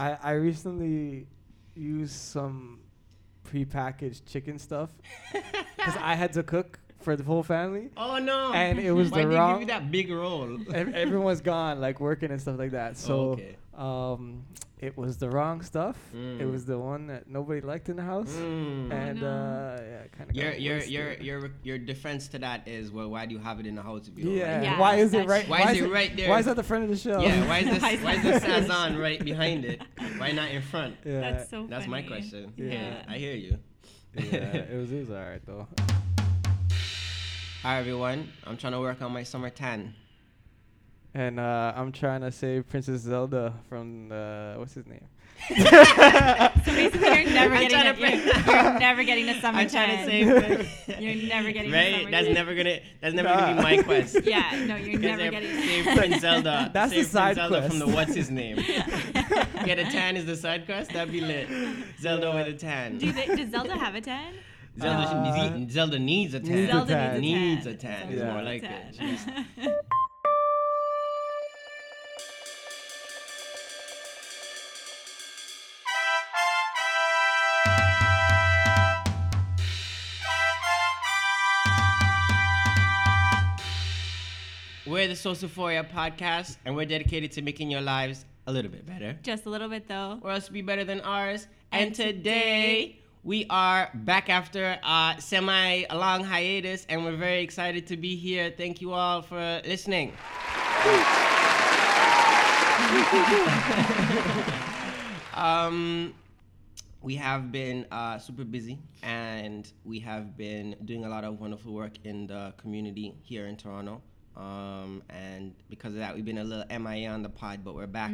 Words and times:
I, 0.00 0.16
I 0.22 0.32
recently 0.32 1.26
used 1.74 2.14
some 2.14 2.80
prepackaged 3.46 4.22
chicken 4.26 4.58
stuff 4.58 4.90
because 5.32 5.96
I 6.00 6.14
had 6.14 6.32
to 6.34 6.42
cook 6.42 6.78
for 7.00 7.16
the 7.16 7.22
whole 7.22 7.42
family. 7.42 7.90
Oh 7.98 8.18
no! 8.18 8.52
And 8.54 8.78
it 8.78 8.92
was 8.92 9.10
Why 9.10 9.22
the 9.22 9.28
wrong- 9.28 9.52
give 9.54 9.60
you 9.60 9.66
that 9.74 9.90
big 9.90 10.10
roll? 10.10 10.58
Everyone's 10.72 11.42
gone, 11.42 11.80
like 11.82 12.00
working 12.00 12.30
and 12.30 12.40
stuff 12.40 12.58
like 12.58 12.70
that. 12.70 12.92
Oh, 12.92 12.94
so, 12.94 13.20
okay. 13.32 13.56
Um, 13.80 14.44
it 14.78 14.96
was 14.96 15.16
the 15.18 15.28
wrong 15.28 15.62
stuff. 15.62 15.96
It 16.12 16.16
Mm. 16.16 16.50
was 16.52 16.64
the 16.64 16.78
one 16.78 17.06
that 17.08 17.28
nobody 17.28 17.60
liked 17.60 17.88
in 17.88 17.96
the 17.96 18.02
house, 18.02 18.32
Mm. 18.34 18.92
and 18.92 19.20
no. 19.20 19.26
uh, 19.26 19.80
yeah, 19.82 20.02
kind 20.16 20.30
of. 20.30 20.36
Your 20.36 20.52
your 20.54 20.78
your 20.84 21.12
your 21.14 21.50
your 21.62 21.78
defense 21.78 22.28
to 22.28 22.38
that 22.38 22.66
is 22.68 22.90
well, 22.92 23.08
why 23.10 23.26
do 23.26 23.34
you 23.34 23.40
have 23.40 23.58
it 23.60 23.66
in 23.66 23.74
the 23.74 23.82
house 23.82 24.08
if 24.08 24.18
you 24.18 24.30
Yeah. 24.30 24.62
Yeah, 24.62 24.78
Why 24.78 24.96
is 24.96 25.12
it 25.14 25.26
right? 25.26 25.44
true. 25.44 25.50
Why 25.50 25.72
is 25.72 25.80
it 25.80 25.90
right 25.90 26.16
there? 26.16 26.28
Why 26.30 26.38
is 26.40 26.46
that 26.46 26.56
the 26.56 26.62
front 26.62 26.84
of 26.84 26.90
the 26.90 26.96
show? 26.96 27.20
Yeah, 27.20 27.46
why 27.48 27.58
is 27.60 27.66
this 27.72 27.82
Why 27.82 27.90
is 27.92 28.00
why 28.02 28.14
is 28.14 28.22
the 28.22 28.46
sazon 28.46 28.98
right 29.06 29.22
behind 29.24 29.64
it? 29.64 29.80
Why 30.18 30.30
not 30.32 30.50
in 30.50 30.62
front? 30.62 30.96
yeah, 31.04 31.20
That's 31.20 31.50
so 31.50 31.66
That's 31.66 31.86
my 31.86 32.02
funny. 32.02 32.08
question. 32.08 32.52
Yeah. 32.56 33.02
I 33.08 33.16
hear 33.18 33.34
you. 33.34 33.58
yeah, 34.14 34.72
it 34.72 34.76
was 34.76 34.90
it 34.92 35.00
was 35.00 35.10
alright 35.10 35.44
though. 35.46 35.66
Hi 37.62 37.78
everyone. 37.78 38.32
I'm 38.46 38.56
trying 38.56 38.72
to 38.72 38.80
work 38.80 39.02
on 39.02 39.12
my 39.12 39.22
summer 39.22 39.50
tan. 39.50 39.94
And 41.14 41.40
uh, 41.40 41.72
I'm 41.74 41.90
trying 41.92 42.20
to 42.20 42.30
save 42.30 42.68
Princess 42.68 43.00
Zelda 43.02 43.52
from 43.68 44.12
uh, 44.12 44.54
what's 44.54 44.74
his 44.74 44.86
name? 44.86 45.04
So 46.64 46.74
basically, 46.74 47.08
you're 47.08 47.24
never 47.30 47.54
I'm 47.54 47.68
getting 47.68 47.78
a, 47.86 47.94
to 47.94 48.00
you're, 48.00 48.10
you're 48.62 48.78
never 48.78 49.04
getting 49.04 49.28
a 49.30 49.40
summer 49.40 49.60
I'm 49.60 49.68
trying 49.70 49.96
to 49.98 50.04
save 50.04 50.26
You're 51.00 51.28
never 51.28 51.50
getting 51.50 51.72
Right? 51.72 52.00
summer 52.00 52.10
That's 52.10 52.26
tan. 52.26 52.34
never 52.34 52.54
gonna 52.54 52.78
that's 53.00 53.14
never 53.14 53.28
gonna 53.30 53.56
be 53.56 53.62
my 53.62 53.82
quest. 53.82 54.18
Yeah, 54.24 54.64
no, 54.66 54.76
you're 54.76 55.00
never 55.00 55.22
I 55.22 55.28
getting 55.30 55.50
save 55.62 55.96
Prince 55.96 56.20
Zelda. 56.20 56.70
That's 56.74 56.90
the 56.92 56.98
save 57.04 57.06
side 57.06 57.36
Prince 57.36 57.50
Zelda 57.52 57.68
from 57.70 57.78
the 57.78 57.86
what's 57.88 58.14
his 58.14 58.30
name. 58.30 58.56
Get 59.64 59.78
a 59.78 59.84
tan 59.84 60.16
is 60.18 60.26
the 60.26 60.36
side 60.36 60.66
quest. 60.66 60.92
That'd 60.92 61.10
be 61.12 61.22
lit. 61.22 61.48
Zelda 62.00 62.32
with 62.34 62.46
a 62.48 62.52
tan. 62.52 62.98
Do 62.98 63.10
they, 63.10 63.26
does 63.26 63.50
Zelda 63.50 63.76
have 63.78 63.94
a 63.94 64.00
tan? 64.02 64.34
Zelda, 64.78 64.98
Uh, 64.98 65.52
should- 65.58 65.72
Zelda 65.72 65.98
needs 65.98 66.34
a 66.34 66.40
tan. 66.40 66.50
needs 66.52 66.68
a 66.68 66.72
Zelda 66.76 66.92
tan. 66.92 67.20
needs 67.20 67.66
a 67.66 67.70
Needs 67.70 67.82
tan. 67.82 67.94
a 67.94 67.98
tan. 68.06 68.08
Zelda 68.08 68.14
It's 68.14 68.32
more 68.34 68.42
like 68.42 68.62
a 68.62 69.66
it. 69.70 69.84
We're 85.00 85.08
the 85.08 85.14
Sociophoria 85.14 85.90
podcast, 85.90 86.58
and 86.66 86.76
we're 86.76 86.84
dedicated 86.84 87.32
to 87.32 87.40
making 87.40 87.70
your 87.70 87.80
lives 87.80 88.26
a 88.46 88.52
little 88.52 88.70
bit 88.70 88.84
better. 88.84 89.16
Just 89.22 89.46
a 89.46 89.48
little 89.48 89.70
bit 89.70 89.88
though. 89.88 90.18
or 90.20 90.30
else 90.30 90.50
be 90.50 90.60
better 90.60 90.84
than 90.84 91.00
ours. 91.00 91.46
And, 91.72 91.86
And 91.86 91.94
today, 91.94 92.12
today- 92.12 93.00
we 93.24 93.46
are 93.48 93.88
back 93.94 94.28
after 94.28 94.78
a 94.84 95.14
semi 95.18 95.84
long 95.90 96.22
hiatus, 96.22 96.84
and 96.90 97.02
we're 97.02 97.16
very 97.16 97.42
excited 97.42 97.86
to 97.86 97.96
be 97.96 98.14
here. 98.14 98.52
Thank 98.54 98.82
you 98.82 98.92
all 98.92 99.22
for 99.22 99.62
listening. 99.64 100.12
um, 105.34 106.12
we 107.00 107.14
have 107.14 107.50
been 107.50 107.86
uh, 107.90 108.18
super 108.18 108.44
busy, 108.44 108.78
and 109.02 109.72
we 109.86 109.98
have 110.00 110.36
been 110.36 110.76
doing 110.84 111.06
a 111.06 111.08
lot 111.08 111.24
of 111.24 111.40
wonderful 111.40 111.72
work 111.72 111.92
in 112.04 112.26
the 112.26 112.52
community 112.58 113.14
here 113.22 113.46
in 113.46 113.56
Toronto. 113.56 114.02
Um, 114.36 115.02
and 115.10 115.52
because 115.68 115.92
of 115.92 115.98
that, 115.98 116.14
we've 116.14 116.24
been 116.24 116.38
a 116.38 116.44
little 116.44 116.64
MIA 116.78 117.10
on 117.10 117.22
the 117.22 117.28
pod, 117.28 117.60
but 117.64 117.74
we're 117.74 117.86
back, 117.86 118.10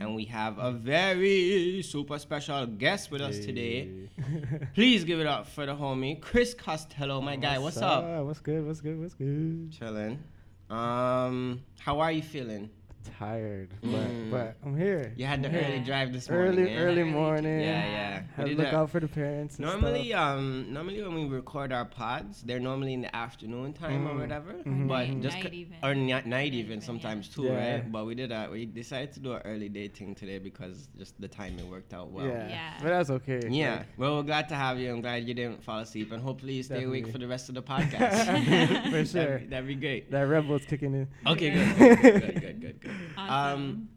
and 0.00 0.14
we 0.14 0.24
have 0.26 0.58
a 0.58 0.70
very 0.72 1.82
super 1.82 2.18
special 2.18 2.66
guest 2.66 3.10
with 3.10 3.20
us 3.20 3.38
today. 3.40 4.08
Please 4.74 5.04
give 5.04 5.20
it 5.20 5.26
up 5.26 5.46
for 5.48 5.66
the 5.66 5.74
homie 5.74 6.20
Chris 6.20 6.54
Costello, 6.54 7.20
my 7.20 7.36
guy. 7.36 7.58
What's, 7.58 7.76
up? 7.78 8.24
What's 8.24 8.40
good? 8.40 8.66
What's 8.66 8.80
good? 8.80 8.98
What's 8.98 9.14
good? 9.14 9.72
Chilling. 9.78 10.22
Um, 10.70 11.60
how 11.80 12.00
are 12.00 12.12
you 12.12 12.22
feeling? 12.22 12.70
Tired, 13.18 13.70
Mm. 13.82 14.30
but 14.30 14.36
but 14.36 14.56
I'm 14.66 14.76
here. 14.76 15.12
You 15.16 15.26
had 15.26 15.42
the 15.42 15.48
I'm 15.48 15.54
early 15.56 15.80
drive 15.80 16.12
this 16.12 16.28
morning. 16.28 16.48
early 16.60 16.70
yeah? 16.72 16.78
early 16.78 17.00
Early 17.02 17.10
morning. 17.10 17.60
Yeah, 17.60 17.66
yeah. 17.86 18.20
We 18.20 18.26
Had 18.36 18.46
to 18.46 18.48
look 18.56 18.58
that. 18.66 18.74
out 18.74 18.90
for 18.90 19.00
the 19.00 19.08
parents. 19.08 19.56
And 19.58 19.66
Normally, 19.66 20.08
stuff. 20.10 20.20
um, 20.38 20.66
normally 20.72 21.02
when 21.02 21.14
we 21.14 21.24
record 21.36 21.72
our 21.72 21.84
pods, 21.84 22.42
they're 22.42 22.60
normally 22.60 22.94
in 22.94 23.02
the 23.02 23.14
afternoon 23.14 23.72
time 23.72 24.06
or 24.06 24.14
Mm. 24.14 24.20
whatever. 24.20 24.52
Mhm. 24.52 24.88
But 24.88 25.08
Night- 25.08 25.20
just 25.22 25.36
night 25.36 25.50
c- 25.52 25.56
even. 25.60 25.76
or 25.82 25.94
ni- 25.94 26.12
night, 26.12 26.26
Night 26.26 26.52
even 26.54 26.66
even, 26.66 26.80
sometimes 26.80 27.28
too, 27.28 27.44
Yeah. 27.44 27.74
right? 27.74 27.92
But 27.92 28.06
we 28.06 28.14
did 28.14 28.32
a, 28.32 28.48
we 28.50 28.66
decided 28.66 29.12
to 29.12 29.20
do 29.20 29.32
an 29.34 29.42
early 29.44 29.68
day 29.68 29.88
thing 29.88 30.14
today 30.14 30.38
because 30.38 30.88
just 30.98 31.20
the 31.20 31.28
timing 31.28 31.70
worked 31.70 31.94
out 31.94 32.10
well. 32.10 32.26
yeah. 32.26 32.48
Yeah. 32.48 32.72
but 32.82 32.88
that's 32.88 33.10
okay. 33.10 33.40
Yeah. 33.48 33.76
Like, 33.76 33.86
Well, 33.96 34.16
we're 34.16 34.22
glad 34.24 34.48
to 34.48 34.54
have 34.54 34.78
you. 34.78 34.90
I'm 34.92 35.00
glad 35.00 35.26
you 35.28 35.34
didn't 35.34 35.62
fall 35.62 35.78
asleep, 35.80 36.12
and 36.12 36.20
hopefully 36.22 36.54
you 36.54 36.62
stay 36.62 36.84
awake 36.84 37.06
for 37.08 37.18
the 37.18 37.28
rest 37.28 37.48
of 37.48 37.54
the 37.54 37.62
podcast. 37.62 38.26
For 38.90 39.04
sure. 39.04 39.22
That'd, 39.26 39.40
be- 39.40 39.46
that'd 39.46 39.66
be 39.68 39.74
great. 39.76 40.10
that 40.10 40.22
rebel's 40.22 40.64
kicking 40.66 40.94
in. 40.94 41.08
Okay, 41.26 41.50
good, 41.50 41.76
good, 41.78 42.00
good, 42.02 42.40
good, 42.40 42.60
good, 42.60 42.80
good. 42.80 42.95
Um, 43.18 43.88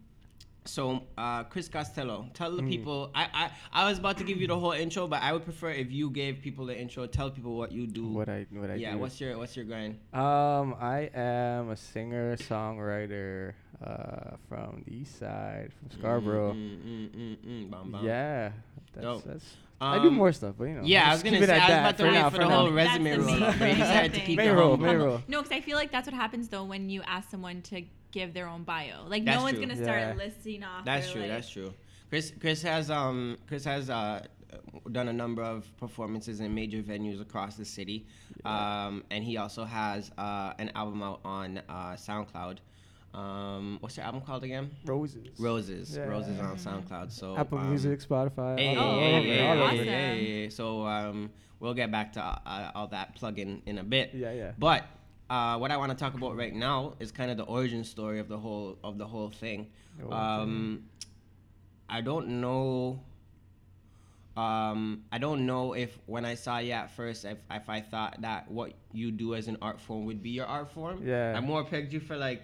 so 0.66 1.02
uh, 1.16 1.44
Chris 1.44 1.68
Costello, 1.68 2.28
tell 2.34 2.50
Mm. 2.52 2.56
the 2.58 2.62
people. 2.64 3.10
I, 3.14 3.24
I 3.32 3.50
I 3.82 3.88
was 3.88 3.98
about 3.98 4.18
to 4.18 4.24
give 4.24 4.40
you 4.40 4.46
the 4.46 4.58
whole 4.58 4.72
intro, 4.72 5.06
but 5.08 5.22
I 5.22 5.32
would 5.32 5.44
prefer 5.44 5.70
if 5.70 5.90
you 5.90 6.10
gave 6.10 6.40
people 6.42 6.66
the 6.66 6.78
intro. 6.78 7.06
Tell 7.06 7.30
people 7.30 7.56
what 7.56 7.72
you 7.72 7.86
do. 7.86 8.06
What 8.08 8.28
I 8.28 8.46
what 8.52 8.70
I 8.70 8.74
do. 8.76 8.80
yeah. 8.82 8.92
do. 8.92 8.98
What's 8.98 9.20
your 9.20 9.38
What's 9.38 9.56
your 9.56 9.64
grind? 9.64 9.98
Um, 10.12 10.76
I 10.80 11.10
am 11.14 11.70
a 11.70 11.76
singer 11.76 12.36
songwriter 12.36 13.54
uh, 13.84 14.36
from 14.48 14.82
the 14.86 14.94
East 14.94 15.18
Side, 15.18 15.70
from 15.78 15.98
Scarborough. 15.98 16.52
Mm, 16.52 16.78
mm, 16.84 17.10
mm, 17.10 17.36
mm, 17.38 17.70
bam, 17.70 17.92
bam. 17.92 18.04
Yeah, 18.04 18.52
that's, 18.92 19.04
Dope. 19.04 19.24
that's 19.24 19.56
I 19.80 19.98
do 20.02 20.08
Um, 20.08 20.14
more 20.14 20.30
stuff, 20.30 20.56
but 20.58 20.64
you 20.64 20.74
know. 20.74 20.82
Yeah, 20.84 21.08
I 21.08 21.12
was 21.14 21.22
gonna 21.22 21.36
keep 21.38 21.44
it 21.44 21.46
say. 21.46 21.54
I 21.54 21.58
was 21.58 21.68
that 21.68 21.80
about 21.80 21.96
to 21.96 22.02
for 22.04 22.08
wait 22.08 22.14
now, 22.20 22.28
for 22.30 22.36
for 22.36 22.42
the 22.44 22.50
whole 22.50 22.70
resume 22.70 23.16
That's 23.16 23.24
the 23.24 23.40
roll. 23.40 23.52
But 23.58 23.68
you 23.70 23.74
decided 23.76 24.14
to 24.14 24.20
keep 24.20 24.36
Main 24.36 24.48
it 24.50 24.52
roll, 24.52 24.76
humble. 24.76 25.06
roll. 25.06 25.22
No, 25.26 25.40
because 25.40 25.56
I 25.56 25.60
feel 25.62 25.76
like 25.78 25.90
that's 25.90 26.06
what 26.06 26.14
happens 26.14 26.48
though 26.48 26.64
when 26.64 26.90
you 26.90 27.00
ask 27.06 27.30
someone 27.30 27.62
to 27.62 27.82
give 28.12 28.34
their 28.34 28.46
own 28.48 28.64
bio. 28.64 29.04
Like 29.06 29.24
That's 29.24 29.36
no 29.38 29.42
one's 29.44 29.58
true. 29.58 29.66
gonna 29.68 29.82
start 29.82 30.00
Yeah. 30.00 30.14
listing 30.14 30.64
off. 30.64 30.84
That's 30.84 31.06
their, 31.06 31.12
true. 31.12 31.20
like- 31.22 31.30
That's 31.30 31.50
true. 31.50 31.74
Chris 32.08 32.32
Chris 32.40 32.62
has 32.62 32.90
um 32.90 33.38
Chris 33.46 33.64
has 33.64 33.88
uh 33.90 34.24
done 34.90 35.06
a 35.08 35.12
number 35.12 35.42
of 35.42 35.64
performances 35.76 36.40
in 36.40 36.52
major 36.54 36.82
venues 36.82 37.20
across 37.20 37.56
the 37.56 37.64
city, 37.64 38.06
um 38.44 39.04
and 39.10 39.22
he 39.22 39.36
also 39.36 39.64
has 39.64 40.10
uh 40.18 40.52
an 40.58 40.70
album 40.74 41.02
out 41.02 41.20
on 41.24 41.58
uh 41.68 41.92
SoundCloud. 41.94 42.58
Um, 43.12 43.78
what's 43.80 43.96
your 43.96 44.06
album 44.06 44.20
called 44.20 44.44
again? 44.44 44.70
Roses. 44.84 45.26
Roses. 45.40 45.96
Yeah. 45.96 46.04
Roses 46.04 46.38
on 46.38 46.56
SoundCloud. 46.56 47.10
So 47.10 47.36
Apple 47.36 47.58
um, 47.58 47.68
Music, 47.70 47.98
Spotify. 48.00 48.56
Hey, 48.58 48.76
all, 48.76 48.84
Oh, 48.86 48.90
all 48.90 48.98
hey, 49.00 49.22
hey, 49.28 49.48
all 49.48 49.62
awesome. 49.64 49.78
hey, 49.78 50.24
hey. 50.44 50.48
So 50.50 50.86
um, 50.86 51.30
we'll 51.58 51.74
get 51.74 51.90
back 51.90 52.12
to 52.12 52.20
uh, 52.22 52.70
all 52.74 52.86
that 52.88 53.16
plug-in 53.16 53.62
in 53.66 53.78
a 53.78 53.82
bit. 53.82 54.12
Yeah, 54.14 54.30
yeah. 54.32 54.52
But 54.58 54.84
uh, 55.30 55.56
what 55.56 55.70
I 55.70 55.76
want 55.76 55.92
to 55.92 55.96
talk 55.96 56.14
about 56.14 56.36
right 56.36 56.54
now 56.54 56.94
is 56.98 57.12
kind 57.12 57.30
of 57.30 57.36
the 57.36 57.44
origin 57.44 57.84
story 57.84 58.18
of 58.18 58.28
the 58.28 58.36
whole 58.36 58.78
of 58.82 58.98
the 58.98 59.06
whole 59.06 59.30
thing. 59.30 59.68
Okay. 60.02 60.12
Um, 60.12 60.84
I 61.88 62.00
don't 62.00 62.40
know. 62.40 63.00
Um, 64.36 65.04
I 65.12 65.18
don't 65.18 65.46
know 65.46 65.74
if 65.74 65.96
when 66.06 66.24
I 66.24 66.34
saw 66.34 66.58
you 66.58 66.72
at 66.72 66.90
first, 66.90 67.24
if, 67.24 67.38
if 67.50 67.68
I 67.68 67.80
thought 67.80 68.20
that 68.22 68.50
what 68.50 68.72
you 68.92 69.10
do 69.12 69.34
as 69.34 69.48
an 69.48 69.56
art 69.62 69.80
form 69.80 70.04
would 70.06 70.22
be 70.22 70.30
your 70.30 70.46
art 70.46 70.72
form. 70.72 71.06
Yeah. 71.06 71.34
I 71.36 71.40
more 71.40 71.64
pegged 71.64 71.92
you 71.92 72.00
for 72.00 72.16
like 72.16 72.42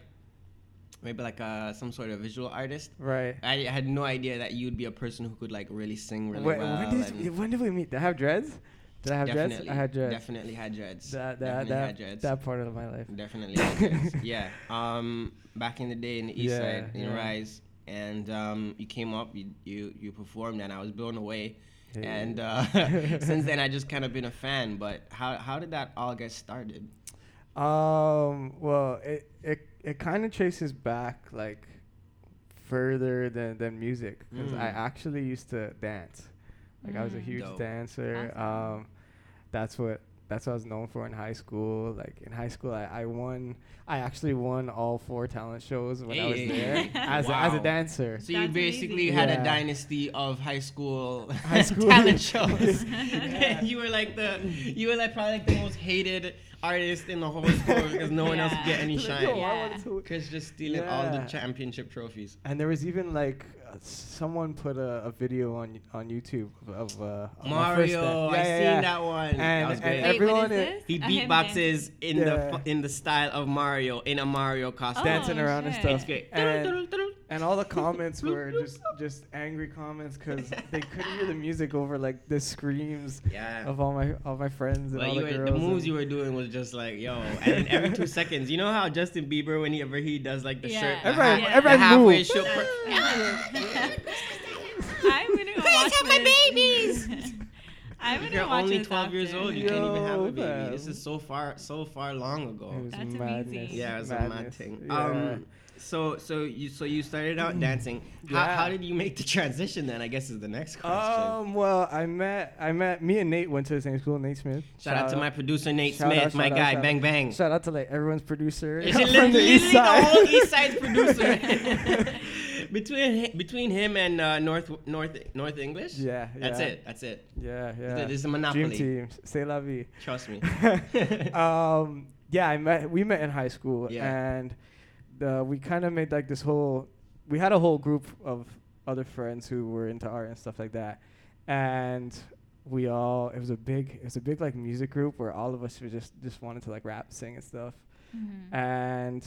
maybe 1.02 1.22
like 1.22 1.40
uh, 1.40 1.72
some 1.72 1.90
sort 1.90 2.10
of 2.10 2.20
visual 2.20 2.48
artist. 2.48 2.90
Right. 2.98 3.36
I 3.42 3.58
had 3.64 3.88
no 3.88 4.04
idea 4.04 4.38
that 4.38 4.52
you'd 4.52 4.76
be 4.76 4.84
a 4.84 4.90
person 4.90 5.26
who 5.28 5.34
could 5.36 5.50
like 5.50 5.66
really 5.70 5.96
sing 5.96 6.30
really 6.30 6.44
well. 6.44 6.58
when, 6.58 7.00
did, 7.00 7.38
when 7.38 7.50
did 7.50 7.60
we 7.60 7.70
meet? 7.70 7.90
Did 7.90 7.98
I 7.98 8.00
have 8.00 8.16
dreads? 8.16 8.58
Did 9.06 9.12
I 9.14 9.16
have 9.18 9.30
dreads? 9.30 9.50
definitely, 9.52 9.70
I 9.70 9.74
had 9.74 9.92
dreads. 9.92 10.12
definitely 10.14 10.54
had 10.54 10.74
dreads. 10.74 11.10
That 11.12 11.38
that 11.40 11.46
definitely 11.46 11.68
that, 11.70 11.86
had 11.86 11.96
dreads. 11.96 12.22
that 12.22 12.42
part 12.44 12.60
of 12.60 12.74
my 12.74 12.88
life. 12.90 13.06
Definitely 13.14 13.56
had 13.56 13.78
dreads. 13.78 14.14
yeah. 14.22 14.48
Um, 14.68 15.32
back 15.54 15.80
in 15.80 15.88
the 15.88 15.94
day 15.94 16.18
in 16.18 16.26
the 16.26 16.32
East 16.42 16.54
Yeah, 16.54 16.58
Side 16.58 16.90
in 16.94 17.02
yeah. 17.02 17.14
Rise, 17.14 17.62
and 17.86 18.28
um, 18.30 18.74
you 18.78 18.86
came 18.86 19.14
up, 19.14 19.30
you, 19.34 19.46
you 19.64 19.94
you 20.00 20.12
performed, 20.12 20.60
and 20.60 20.72
I 20.72 20.80
was 20.80 20.90
blown 20.90 21.16
away. 21.16 21.56
Hey. 21.94 22.02
And 22.04 22.40
uh, 22.40 22.64
since 23.20 23.44
then, 23.46 23.58
I 23.60 23.68
just 23.68 23.88
kind 23.88 24.04
of 24.04 24.12
been 24.12 24.24
a 24.26 24.30
fan. 24.30 24.76
But 24.76 25.02
how 25.10 25.36
how 25.38 25.58
did 25.60 25.70
that 25.70 25.92
all 25.96 26.14
get 26.16 26.32
started? 26.32 26.88
Um. 27.54 28.54
Well, 28.60 29.00
it 29.04 29.30
it 29.42 29.60
it 29.82 29.98
kind 29.98 30.24
of 30.24 30.32
traces 30.32 30.72
back 30.72 31.26
like 31.32 31.66
further 32.64 33.30
than 33.30 33.56
than 33.58 33.78
music 33.78 34.20
because 34.30 34.52
I 34.52 34.66
Mm. 34.68 34.74
actually 34.74 35.22
used 35.22 35.50
to 35.50 35.70
dance. 35.80 36.28
Like 36.84 36.96
I 36.96 37.04
was 37.04 37.14
a 37.14 37.18
Mm. 37.18 37.22
huge 37.22 37.44
Dope. 37.44 37.58
dancer. 37.58 38.32
Awesome. 38.36 38.72
Um, 38.80 38.86
that's 39.56 39.78
what 39.78 40.00
that's 40.28 40.46
what 40.46 40.52
I 40.52 40.54
was 40.54 40.66
known 40.66 40.86
for 40.88 41.06
in 41.06 41.12
high 41.12 41.32
school. 41.32 41.92
Like 41.92 42.16
in 42.26 42.32
high 42.32 42.48
school, 42.48 42.72
I, 42.74 42.84
I 42.84 43.04
won. 43.06 43.56
I 43.88 43.98
actually 43.98 44.34
won 44.34 44.68
all 44.68 44.98
four 44.98 45.28
talent 45.28 45.62
shows 45.62 46.02
when 46.02 46.18
I 46.18 46.26
was 46.26 46.36
there 46.48 46.90
as 46.94 47.28
a, 47.28 47.36
as 47.36 47.54
a 47.54 47.60
dancer. 47.60 48.18
So 48.20 48.32
you 48.32 48.48
basically 48.48 49.08
amazing. 49.10 49.30
had 49.30 49.40
a 49.40 49.44
dynasty 49.44 50.10
of 50.10 50.40
high 50.40 50.58
school, 50.58 51.30
High 51.52 51.62
school. 51.70 51.88
talent 51.88 52.20
shows. 52.20 52.84
you 53.62 53.76
were 53.78 53.88
like 53.88 54.16
the 54.16 54.40
you 54.42 54.88
were 54.88 54.96
like 54.96 55.14
probably 55.14 55.34
like 55.38 55.46
the 55.46 55.54
most 55.60 55.76
hated 55.76 56.34
artist 56.62 57.08
in 57.08 57.20
the 57.20 57.30
whole 57.30 57.46
school 57.62 57.82
because 57.92 58.10
no 58.10 58.24
one 58.24 58.40
else 58.40 58.52
could 58.52 58.66
get 58.66 58.80
any 58.80 58.98
shine. 58.98 59.22
shine. 59.24 59.36
Yo, 59.36 59.42
I 59.42 59.54
wanted 59.68 59.84
to- 59.84 60.02
Chris 60.06 60.28
just 60.28 60.48
stealing 60.48 60.84
all 60.88 61.04
the 61.16 61.20
championship 61.34 61.90
trophies. 61.90 62.36
And 62.44 62.58
there 62.60 62.68
was 62.68 62.84
even 62.84 63.14
like 63.14 63.44
someone 63.82 64.54
put 64.54 64.76
a, 64.76 65.04
a 65.04 65.10
video 65.10 65.56
on 65.56 65.78
on 65.92 66.08
YouTube 66.08 66.50
of, 66.68 66.92
of 66.92 67.02
uh, 67.02 67.04
of 67.04 67.46
my 67.46 67.74
first 67.74 67.92
Mario, 67.94 68.00
dance. 68.30 68.32
I 68.32 68.36
Yeah, 68.36 68.42
seen 68.44 68.52
yeah, 68.52 68.60
yeah. 68.74 68.80
that 68.82 69.02
one. 69.02 69.36
that 69.36 69.40
And- 69.42 69.68
was 69.68 69.78
and 69.78 69.82
great. 69.84 70.02
Wait, 70.02 70.14
everyone 70.14 70.36
what 70.36 70.52
is 70.52 70.58
this? 70.68 70.84
he 70.86 70.96
A 70.96 70.98
him 71.00 71.28
dance. 71.28 71.52
beatboxes 71.54 71.90
in 72.00 72.16
Yeah. 72.18 72.24
the 72.24 72.50
fu- 72.58 72.70
in 72.70 72.82
the 72.82 72.88
style 72.88 73.30
of 73.32 73.48
Mario 73.48 74.00
in 74.00 74.18
a 74.18 74.26
Mario 74.26 74.70
costume. 74.72 75.04
dancing 75.04 75.38
Oh, 75.38 75.44
around 75.44 75.64
and 75.64 75.74
shit. 75.74 75.82
stuff. 75.82 75.94
It's 75.96 76.04
great. 76.04 76.28
And, 76.32 76.66
and 77.28 77.42
all 77.42 77.56
the 77.56 77.64
comments 77.64 78.22
were 78.22 78.52
just 78.52 78.78
just 78.98 79.24
angry 79.32 79.66
comments 79.68 80.16
because 80.16 80.48
they 80.70 80.80
couldn't 80.80 81.10
hear 81.18 81.26
the 81.26 81.34
music 81.34 81.74
over 81.74 81.98
like 81.98 82.28
the 82.28 82.38
screams 82.38 83.20
yeah. 83.32 83.66
of 83.66 83.80
all 83.80 83.92
my 83.92 84.14
all 84.24 84.36
my 84.36 84.48
friends 84.48 84.92
and 84.92 85.00
But 85.00 85.08
all 85.08 85.14
the 85.16 85.22
were, 85.24 85.30
girls. 85.32 85.50
the 85.50 85.58
moves 85.58 85.82
and- 85.82 85.86
you 85.86 85.94
were 85.94 86.04
doing 86.04 86.34
was 86.36 86.48
just 86.48 86.72
like 86.74 86.98
yo, 86.98 87.14
and 87.42 87.66
every 87.68 87.90
two 87.90 88.06
seconds, 88.06 88.50
you 88.50 88.56
know 88.58 88.70
how 88.72 88.88
Justin 88.88 89.26
Bieber 89.26 89.60
whenever 89.60 89.96
he 89.96 90.18
does 90.18 90.44
like 90.44 90.62
the 90.62 90.68
Yeah. 90.70 90.80
shirt, 90.80 90.98
the 91.02 91.08
Everybody- 91.08 91.42
half- 91.42 91.50
everybody 91.56 91.76
the 91.78 91.84
halfway 91.84 92.18
move. 92.18 92.26
show 92.26 92.44
per- 92.44 92.66
I'm 95.08 95.36
gonna 95.36 95.52
watch 95.56 95.92
have 95.94 96.06
my 96.06 96.18
babies. 96.48 97.08
I'm 98.00 98.20
gonna 98.20 98.32
You're 98.34 98.44
only 98.44 98.84
12 98.84 99.12
years 99.14 99.34
old. 99.34 99.54
You 99.54 99.68
can't 99.68 99.84
even 99.84 100.02
have 100.04 100.20
a 100.20 100.24
Yo, 100.24 100.30
baby. 100.30 100.70
This 100.70 100.86
is 100.86 101.02
so 101.02 101.18
far, 101.18 101.54
so 101.56 101.84
far 101.84 102.14
long 102.14 102.48
ago. 102.50 102.72
It 102.76 102.82
was 102.84 102.92
That's 102.92 103.14
madness. 103.14 103.48
amazing. 103.48 103.76
Yeah, 103.76 103.98
it's 103.98 104.10
a 104.10 104.28
mad 104.28 104.54
thing. 104.54 104.82
Yeah. 104.86 105.04
Um, 105.06 105.46
so 105.78 106.16
so 106.16 106.42
you 106.44 106.68
so 106.68 106.84
you 106.84 107.02
started 107.02 107.38
out 107.38 107.58
dancing. 107.60 108.00
How, 108.28 108.34
Yeah. 108.36 108.56
how 108.56 108.68
did 108.68 108.84
you 108.84 108.94
make 108.94 109.16
the 109.16 109.22
transition 109.24 109.86
then? 109.86 110.00
I 110.02 110.08
guess 110.08 110.30
is 110.30 110.40
the 110.40 110.48
next 110.48 110.76
question. 110.76 111.22
um, 111.22 111.54
well, 111.54 111.88
I 111.92 112.06
met 112.06 112.54
I 112.58 112.72
met 112.72 113.02
me 113.02 113.18
and 113.20 113.30
Nate 113.30 113.50
went 113.50 113.66
to 113.68 113.74
the 113.74 113.80
same 113.80 113.98
school. 114.00 114.18
Nate 114.18 114.38
Smith. 114.38 114.64
shout, 114.80 114.96
out 114.96 115.10
to 115.10 115.16
my 115.16 115.30
producer 115.30 115.72
Nate 115.72 115.94
Shout 115.94 116.10
Smith, 116.12 116.22
out, 116.26 116.34
my 116.34 116.48
shout 116.48 116.58
out, 116.58 116.74
guy, 116.74 116.80
bang 116.80 116.96
out. 116.96 117.02
bang. 117.02 117.32
Shout 117.32 117.52
out 117.52 117.62
to 117.64 117.70
like 117.70 117.88
everyone's 117.90 118.22
producer 118.22 118.78
It's 118.84 118.92
from 118.98 119.04
literally 119.10 119.32
the 119.32 119.40
east 119.40 119.72
the 119.72 119.82
whole 119.82 120.24
East 120.24 120.50
Side's 120.50 120.74
producer. 120.80 122.18
between 122.72 123.36
between 123.36 123.70
him 123.70 123.96
and 123.96 124.20
uh, 124.20 124.38
North 124.38 124.70
North 124.86 125.16
North 125.34 125.58
English. 125.58 125.94
Yeah, 125.98 126.28
That's 126.36 126.60
yeah. 126.60 126.66
it. 126.66 126.84
That's 126.84 127.02
it. 127.02 127.28
Yeah, 127.40 127.72
yeah. 127.80 128.04
This 128.06 128.20
is 128.20 128.24
a 128.24 128.28
Dream 128.28 128.32
monopoly. 128.32 128.76
team. 128.76 129.08
C'est 129.24 129.44
la 129.44 129.60
vie. 129.60 129.84
Trust 130.02 130.28
me. 130.28 130.40
um, 131.32 132.06
yeah, 132.30 132.48
I 132.48 132.56
met. 132.58 132.90
We 132.90 133.04
met 133.04 133.20
in 133.20 133.30
high 133.30 133.48
school, 133.48 133.86
Yeah. 133.90 134.38
and 134.38 134.54
the, 135.18 135.44
we 135.44 135.58
kind 135.58 135.84
of 135.84 135.92
made 135.92 136.12
like 136.12 136.28
this 136.28 136.42
whole. 136.42 136.88
We 137.28 137.38
had 137.38 137.52
a 137.52 137.58
whole 137.58 137.78
group 137.78 138.06
of 138.24 138.46
other 138.86 139.04
friends 139.04 139.48
who 139.48 139.68
were 139.68 139.88
into 139.88 140.08
art 140.08 140.28
and 140.28 140.38
stuff 140.38 140.58
like 140.58 140.72
that, 140.72 141.00
and 141.46 142.16
we 142.64 142.88
all. 142.88 143.30
It 143.30 143.38
was 143.38 143.50
a 143.50 143.56
big. 143.56 143.98
It 144.00 144.04
was 144.04 144.16
a 144.16 144.20
big 144.20 144.40
like 144.40 144.54
music 144.54 144.90
group 144.90 145.18
where 145.18 145.32
all 145.32 145.54
of 145.54 145.62
us 145.64 145.80
were 145.80 145.88
just 145.88 146.12
just 146.22 146.42
wanted 146.42 146.62
to 146.64 146.70
like 146.70 146.84
rap, 146.84 147.06
sing, 147.10 147.34
and 147.34 147.44
stuff. 147.44 147.74
Mhm. 148.16 148.52
And 148.54 149.26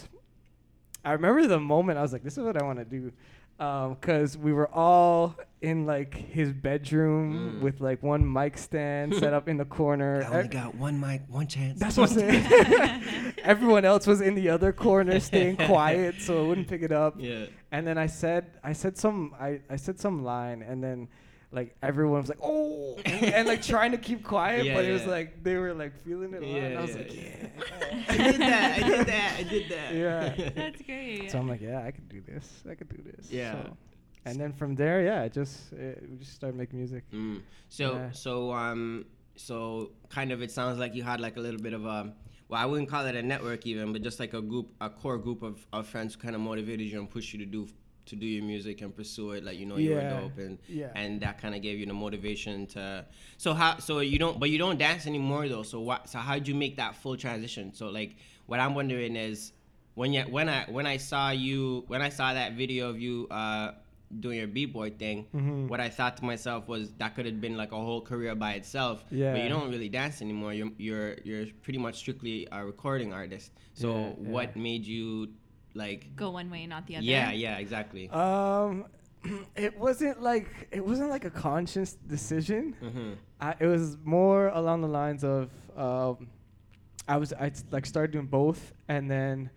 I 1.03 1.11
remember 1.13 1.45
the 1.47 1.59
moment 1.59 1.97
I 1.97 2.01
was 2.01 2.13
like, 2.13 2.23
"This 2.23 2.37
is 2.37 2.43
what 2.43 2.61
I 2.61 2.63
want 2.63 2.79
to 2.79 2.85
do," 2.85 3.11
because 3.57 4.37
we 4.37 4.53
were 4.53 4.69
all 4.73 5.35
in 5.61 5.85
like 5.85 6.13
his 6.13 6.53
bedroom 6.53 7.57
Mm. 7.59 7.61
with 7.61 7.81
like 7.81 8.01
one 8.01 8.31
mic 8.31 8.57
stand 8.57 9.13
set 9.15 9.33
up 9.33 9.49
in 9.49 9.57
the 9.57 9.65
corner. 9.65 10.23
I 10.23 10.27
only 10.27 10.39
Ev- 10.45 10.49
got 10.51 10.75
one 10.75 10.99
mic, 10.99 11.23
one 11.27 11.47
chance. 11.47 11.79
That's 11.79 11.97
what 11.97 12.11
I'm 12.11 12.17
saying. 12.17 13.33
Everyone 13.43 13.83
else 13.85 14.07
was 14.07 14.21
in 14.21 14.35
the 14.35 14.49
other 14.49 14.71
corner, 14.71 15.19
staying 15.19 15.57
quiet, 15.67 16.21
so 16.21 16.43
I 16.43 16.47
wouldn't 16.47 16.67
pick 16.67 16.81
it 16.81 16.91
up. 16.91 17.15
Yeah. 17.17 17.47
And 17.71 17.85
then 17.85 17.97
I 17.97 18.05
said, 18.07 18.57
I 18.63 18.73
said 18.73 18.97
some, 18.97 19.35
I, 19.39 19.59
I 19.69 19.75
said 19.75 19.99
some 19.99 20.23
line, 20.23 20.61
and 20.61 20.81
then 20.83 21.07
like 21.51 21.75
everyone 21.81 22.19
was 22.21 22.29
like, 22.29 22.39
oh, 22.43 22.97
and, 23.05 23.23
and, 23.25 23.47
like 23.47 23.61
trying 23.63 23.91
to 23.91 23.97
keep 23.97 24.23
quiet, 24.23 24.65
Yeah, 24.65 24.75
but 24.75 24.85
it 24.85 24.91
was 24.93 25.05
like 25.07 25.43
they 25.43 25.55
were 25.57 25.73
like 25.73 25.93
feeling 26.05 26.33
it. 26.35 26.43
a 26.43 26.45
lot, 26.45 26.61
and 26.61 26.77
I 26.77 26.81
was 26.81 26.91
Yeah, 26.91 26.97
like, 27.01 27.15
yeah, 27.15 27.47
yeah. 27.49 28.05
I 28.07 28.17
did 28.31 28.39
that. 28.41 28.73
I 28.77 28.87
did 28.87 29.07
that. 29.07 29.35
I 29.39 29.43
did 29.43 29.69
that. 29.69 29.93
Yeah. 29.95 30.49
That's 30.55 30.81
great. 30.83 31.31
So 31.31 31.39
I'm 31.39 31.49
like, 31.49 31.61
yeah, 31.61 31.83
I 31.83 31.91
could 31.91 32.07
do 32.07 32.21
this. 32.21 32.63
I 32.69 32.75
could 32.75 32.87
do 32.89 33.01
this. 33.03 33.31
Yeah. 33.31 33.51
So- 33.63 33.77
and 34.29 34.39
then 34.39 34.53
from 34.53 34.75
there, 34.75 35.03
yeah, 35.03 35.23
it 35.23 35.33
just 35.33 35.73
it, 35.73 36.03
we 36.09 36.17
just 36.17 36.33
started 36.33 36.57
making 36.57 36.77
music. 36.79 37.03
Mm. 37.13 37.41
So 37.69 37.93
Yeah. 37.95 38.11
so 38.11 38.51
um 38.53 39.05
so 39.35 39.91
kind 40.09 40.31
of 40.31 40.41
it 40.41 40.51
sounds 40.51 40.77
like 40.79 40.93
you 40.95 41.03
had 41.03 41.19
like 41.21 41.37
a 41.37 41.39
little 41.39 41.61
bit 41.61 41.73
of 41.73 41.85
a 41.85 42.13
well 42.49 42.61
I 42.61 42.65
wouldn't 42.65 42.89
call 42.89 43.05
it 43.05 43.15
a 43.15 43.23
network 43.23 43.65
even 43.65 43.93
but 43.93 44.01
just 44.01 44.19
like 44.19 44.33
a 44.33 44.41
group 44.41 44.67
a 44.81 44.89
core 44.89 45.17
group 45.17 45.41
of, 45.43 45.65
of 45.71 45.87
friends 45.87 46.15
who 46.15 46.19
kind 46.21 46.35
of 46.35 46.41
motivated 46.41 46.87
you 46.91 46.99
and 46.99 47.09
pushed 47.09 47.31
you 47.33 47.39
to 47.39 47.45
do 47.45 47.67
to 48.07 48.15
do 48.15 48.25
your 48.25 48.43
music 48.43 48.81
and 48.81 48.93
pursue 48.95 49.31
it 49.31 49.43
like 49.45 49.57
you 49.57 49.65
know 49.65 49.77
you 49.77 49.91
Yeah. 49.91 49.95
were 49.97 50.09
dope 50.09 50.37
and 50.39 50.57
Yeah. 50.67 50.91
and 50.95 51.21
that 51.21 51.39
kind 51.41 51.53
of 51.55 51.61
gave 51.61 51.79
you 51.79 51.85
the 51.85 51.93
motivation 51.93 52.65
to 52.75 53.05
so 53.37 53.53
how 53.53 53.77
so 53.77 53.99
you 53.99 54.19
don't 54.19 54.39
but 54.41 54.49
you 54.49 54.57
don't 54.57 54.77
dance 54.79 55.05
anymore 55.07 55.47
though 55.47 55.63
so 55.63 55.79
what 55.79 56.09
so 56.09 56.17
how'd 56.19 56.47
you 56.47 56.55
make 56.55 56.75
that 56.77 56.95
full 56.95 57.15
transition 57.15 57.73
so 57.73 57.89
like 57.89 58.17
what 58.47 58.59
I'm 58.59 58.73
wondering 58.75 59.15
is 59.15 59.53
when 59.93 60.11
you 60.11 60.23
when 60.23 60.49
I 60.49 60.65
when 60.69 60.85
I 60.87 60.97
saw 60.97 61.29
you 61.29 61.85
when 61.87 62.01
I 62.01 62.09
saw 62.09 62.33
that 62.33 62.53
video 62.53 62.89
of 62.89 62.99
you 62.99 63.27
uh 63.31 63.71
doing 64.19 64.39
your 64.39 64.47
b-boy 64.47 64.89
thing 64.91 65.27
Mhm. 65.35 65.67
what 65.69 65.79
I 65.79 65.89
thought 65.89 66.17
to 66.17 66.25
myself 66.25 66.67
was 66.67 66.91
that 66.97 67.13
could 67.15 67.25
have 67.27 67.39
been 67.39 67.55
like 67.57 67.71
a 67.71 67.75
whole 67.77 68.01
career 68.01 68.33
by 68.35 68.53
itself. 68.53 69.05
Yeah. 69.11 69.33
But 69.33 69.41
you 69.43 69.49
don't 69.49 69.69
really 69.69 69.89
dance 69.89 70.21
anymore. 70.21 70.53
You're 70.53 70.71
you're 70.77 71.15
you're 71.23 71.45
pretty 71.61 71.77
much 71.79 71.95
strictly 71.97 72.47
a 72.51 72.65
recording 72.65 73.13
artist. 73.13 73.51
So 73.73 73.89
Yeah, 73.93 74.31
what 74.33 74.55
made 74.55 74.83
you 74.85 75.29
like? 75.75 76.15
Go 76.15 76.31
one 76.31 76.49
way, 76.49 76.65
not 76.65 76.87
the 76.87 76.95
other. 76.97 77.05
Yeah, 77.05 77.31
yeah, 77.31 77.57
exactly. 77.59 78.09
Um, 78.09 78.85
it 79.55 79.77
wasn't 79.77 80.21
like 80.23 80.47
it 80.71 80.83
wasn't 80.83 81.09
like 81.09 81.25
a 81.25 81.29
conscious 81.31 81.93
decision. 82.07 82.73
hmm 82.81 83.13
I, 83.41 83.55
it 83.59 83.67
was 83.67 83.95
more 84.03 84.47
along 84.49 84.81
the 84.81 84.87
lines 84.87 85.23
of 85.23 85.49
um, 85.77 86.27
I 87.07 87.17
was 87.17 87.31
i 87.33 87.51
like 87.71 87.85
started 87.85 88.11
doing 88.11 88.27
both, 88.27 88.73
and 88.87 89.09
then 89.09 89.49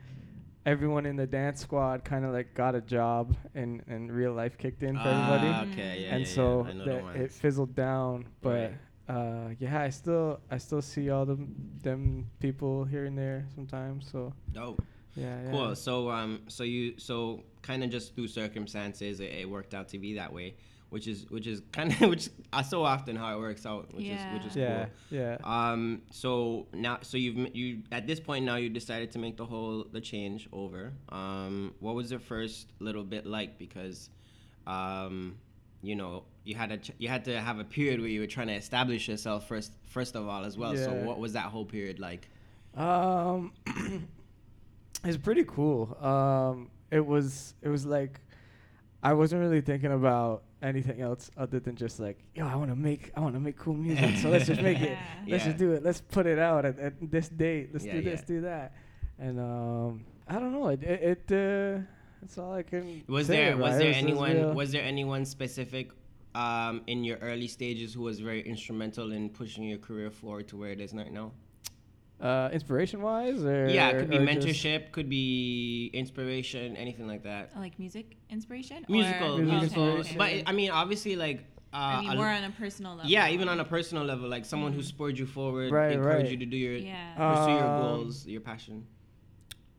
everyone 0.66 1.06
in 1.06 1.16
the 1.16 1.26
dance 1.26 1.60
squad 1.60 2.04
kind 2.04 2.24
of 2.24 2.32
like 2.32 2.54
got 2.54 2.74
a 2.74 2.80
job, 2.80 3.34
and 3.54 3.82
and 3.86 4.12
real 4.12 4.32
life 4.32 4.56
kicked 4.58 4.82
in 4.82 4.94
for 4.96 5.08
everybody, 5.08 5.48
Ah, 5.48 5.64
okay, 5.72 6.02
yeah, 6.04 6.14
and 6.14 6.26
yeah, 6.26 6.34
so 6.34 6.64
yeah. 6.64 6.70
I 6.70 6.72
know 6.74 6.84
the 6.84 7.12
that 7.12 7.16
it 7.16 7.32
fizzled 7.32 7.74
down. 7.74 8.26
But 8.40 8.72
uh, 9.08 9.48
yeah, 9.58 9.82
I 9.82 9.90
still 9.90 10.40
I 10.50 10.58
still 10.58 10.82
see 10.82 11.10
all 11.10 11.26
them 11.26 11.54
them 11.82 12.26
people 12.40 12.84
here 12.84 13.04
and 13.06 13.16
there 13.18 13.46
sometimes. 13.54 14.08
So 14.10 14.32
Dope. 14.52 14.82
yeah, 15.16 15.42
yeah. 15.44 15.50
Cool. 15.50 15.74
So 15.74 16.10
um, 16.10 16.42
so 16.48 16.64
you 16.64 16.98
so 16.98 17.42
kind 17.62 17.82
of 17.84 17.90
just 17.90 18.14
through 18.14 18.28
circumstances, 18.28 19.20
it, 19.20 19.32
it 19.32 19.48
worked 19.50 19.74
out 19.74 19.88
to 19.88 19.98
be 19.98 20.14
that 20.14 20.32
way, 20.32 20.54
which 20.92 21.06
is 21.08 21.18
which 21.30 21.46
is 21.46 21.62
kind 21.72 21.90
of 21.92 22.00
which 22.12 22.28
uh, 22.52 22.62
so 22.62 22.84
often 22.84 23.16
how 23.16 23.34
it 23.34 23.38
works 23.40 23.64
out, 23.66 23.92
which 23.94 24.04
is 24.06 24.20
which 24.34 24.44
is 24.50 24.54
Yeah, 24.56 24.86
cool. 25.10 25.18
yeah. 25.18 25.36
Um. 25.42 26.02
So 26.10 26.66
now, 26.72 26.98
so 27.02 27.16
you've 27.16 27.54
you 27.56 27.82
at 27.90 28.06
this 28.06 28.20
point 28.20 28.44
now 28.44 28.56
you 28.56 28.68
decided 28.68 29.10
to 29.12 29.18
make 29.18 29.36
the 29.36 29.46
whole 29.46 29.84
the 29.90 30.00
change 30.00 30.48
over. 30.52 30.92
Um. 31.08 31.74
What 31.80 31.94
was 31.94 32.10
the 32.10 32.18
first 32.18 32.66
little 32.78 33.04
bit 33.04 33.24
like? 33.26 33.58
Because, 33.58 34.10
um, 34.66 35.36
you 35.82 35.96
know, 35.96 36.24
you 36.44 36.54
had 36.54 36.70
a 36.72 36.76
ch- 36.76 36.92
you 36.98 37.08
had 37.08 37.24
to 37.24 37.40
have 37.40 37.58
a 37.58 37.64
period 37.64 37.98
where 38.00 38.10
you 38.10 38.20
were 38.20 38.26
trying 38.36 38.48
to 38.48 38.54
establish 38.54 39.08
yourself 39.08 39.48
first 39.48 39.72
first 39.86 40.14
of 40.14 40.28
all 40.28 40.44
as 40.44 40.58
well. 40.58 40.76
Yeah. 40.76 40.84
So 40.84 40.92
what 41.08 41.18
was 41.18 41.32
that 41.32 41.46
whole 41.46 41.64
period 41.64 41.98
like? 42.00 42.28
Um, 42.76 43.52
it's 45.04 45.16
pretty 45.16 45.44
cool. 45.44 45.96
Um, 46.04 46.70
it 46.90 47.04
was 47.04 47.54
it 47.62 47.68
was 47.68 47.86
like 47.86 48.20
I 49.02 49.14
wasn't 49.14 49.40
really 49.40 49.60
thinking 49.60 49.92
about 49.92 50.42
anything 50.62 51.00
else 51.00 51.30
other 51.36 51.58
than 51.60 51.74
just 51.76 51.98
like, 52.00 52.18
yo, 52.34 52.46
I 52.46 52.54
want 52.54 52.70
to 52.70 52.76
make 52.76 53.10
I 53.16 53.20
want 53.20 53.34
to 53.34 53.40
make 53.40 53.56
cool 53.58 53.74
music. 53.74 54.16
So 54.18 54.30
let's 54.30 54.46
just 54.46 54.62
make 54.62 54.80
it. 54.80 54.90
Yeah. 55.26 55.32
Let's 55.32 55.44
Yeah. 55.44 55.50
just 55.50 55.58
do 55.58 55.72
it. 55.72 55.82
Let's 55.82 56.00
put 56.00 56.26
it 56.26 56.38
out 56.38 56.64
at, 56.64 56.78
at 56.78 56.94
this 57.10 57.28
date. 57.28 57.70
Let's 57.72 57.84
Yeah, 57.84 57.94
do 57.94 58.02
this, 58.02 58.20
yeah. 58.20 58.26
do 58.34 58.40
that. 58.42 58.74
And 59.18 59.38
um, 59.40 60.04
I 60.28 60.34
don't 60.38 60.52
know. 60.52 60.68
It 60.68 60.82
it, 60.82 61.28
it 61.30 61.32
uh, 61.32 61.82
that's 62.20 62.38
all 62.38 62.52
I 62.54 62.62
can. 62.62 63.02
Was 63.08 63.26
say, 63.26 63.36
there 63.36 63.56
was 63.56 63.72
right? 63.72 63.78
there 63.78 63.88
It 63.90 63.96
it 63.96 64.02
anyone 64.04 64.32
real. 64.36 64.52
was 64.54 64.70
there 64.72 64.82
anyone 64.84 65.24
specific 65.24 65.90
um, 66.34 66.82
in 66.86 67.04
your 67.04 67.18
early 67.18 67.48
stages 67.48 67.92
who 67.94 68.02
was 68.02 68.20
very 68.20 68.42
instrumental 68.42 69.12
in 69.12 69.28
pushing 69.30 69.64
your 69.64 69.78
career 69.78 70.10
forward 70.10 70.48
to 70.48 70.56
where 70.56 70.70
it 70.70 70.80
is 70.80 70.92
right 70.94 71.12
now? 71.12 71.32
Uh, 72.22 72.48
inspiration 72.52 73.02
wise 73.02 73.44
or 73.44 73.68
yeah, 73.68 73.88
it 73.90 73.98
could 73.98 74.10
be 74.10 74.16
or 74.18 74.24
just- 74.26 74.46
mentorship, 74.46 74.92
could 74.92 75.08
be 75.08 75.90
inspiration, 75.92 76.76
anything 76.76 77.06
like 77.08 77.24
that. 77.24 77.50
Uh, 77.56 77.60
Like 77.60 77.78
music 77.78 78.16
inspiration? 78.30 78.84
Musical, 78.88 79.34
Or, 79.34 79.38
Music 79.38 79.52
musical. 79.60 79.82
Okay, 79.82 79.98
inspiration. 79.98 80.42
But. 80.44 80.50
I 80.50 80.52
mean, 80.54 80.70
obviously, 80.70 81.16
like. 81.16 81.44
Uh, 81.74 81.76
I 81.76 82.00
mean, 82.02 82.10
a- 82.12 82.16
more 82.16 82.28
on 82.28 82.44
a 82.44 82.50
personal 82.50 82.94
level. 82.96 83.10
yeah, 83.10 83.28
even 83.30 83.48
on 83.48 83.58
a 83.58 83.64
personal 83.64 84.04
level, 84.04 84.28
like 84.28 84.44
someone 84.44 84.72
who 84.74 84.80
Mhm. 84.80 84.84
spurred 84.84 85.18
you 85.18 85.24
forward, 85.26 85.72
Right, 85.72 85.92
encouraged 85.92 86.24
right. 86.24 86.30
you 86.32 86.36
to 86.36 86.46
do 86.46 86.56
your 86.56 86.74
Yeah. 86.76 87.14
pursue 87.16 87.50
your 87.50 87.64
Um, 87.66 87.80
goals, 87.82 88.26
your 88.26 88.42
passion. 88.42 88.86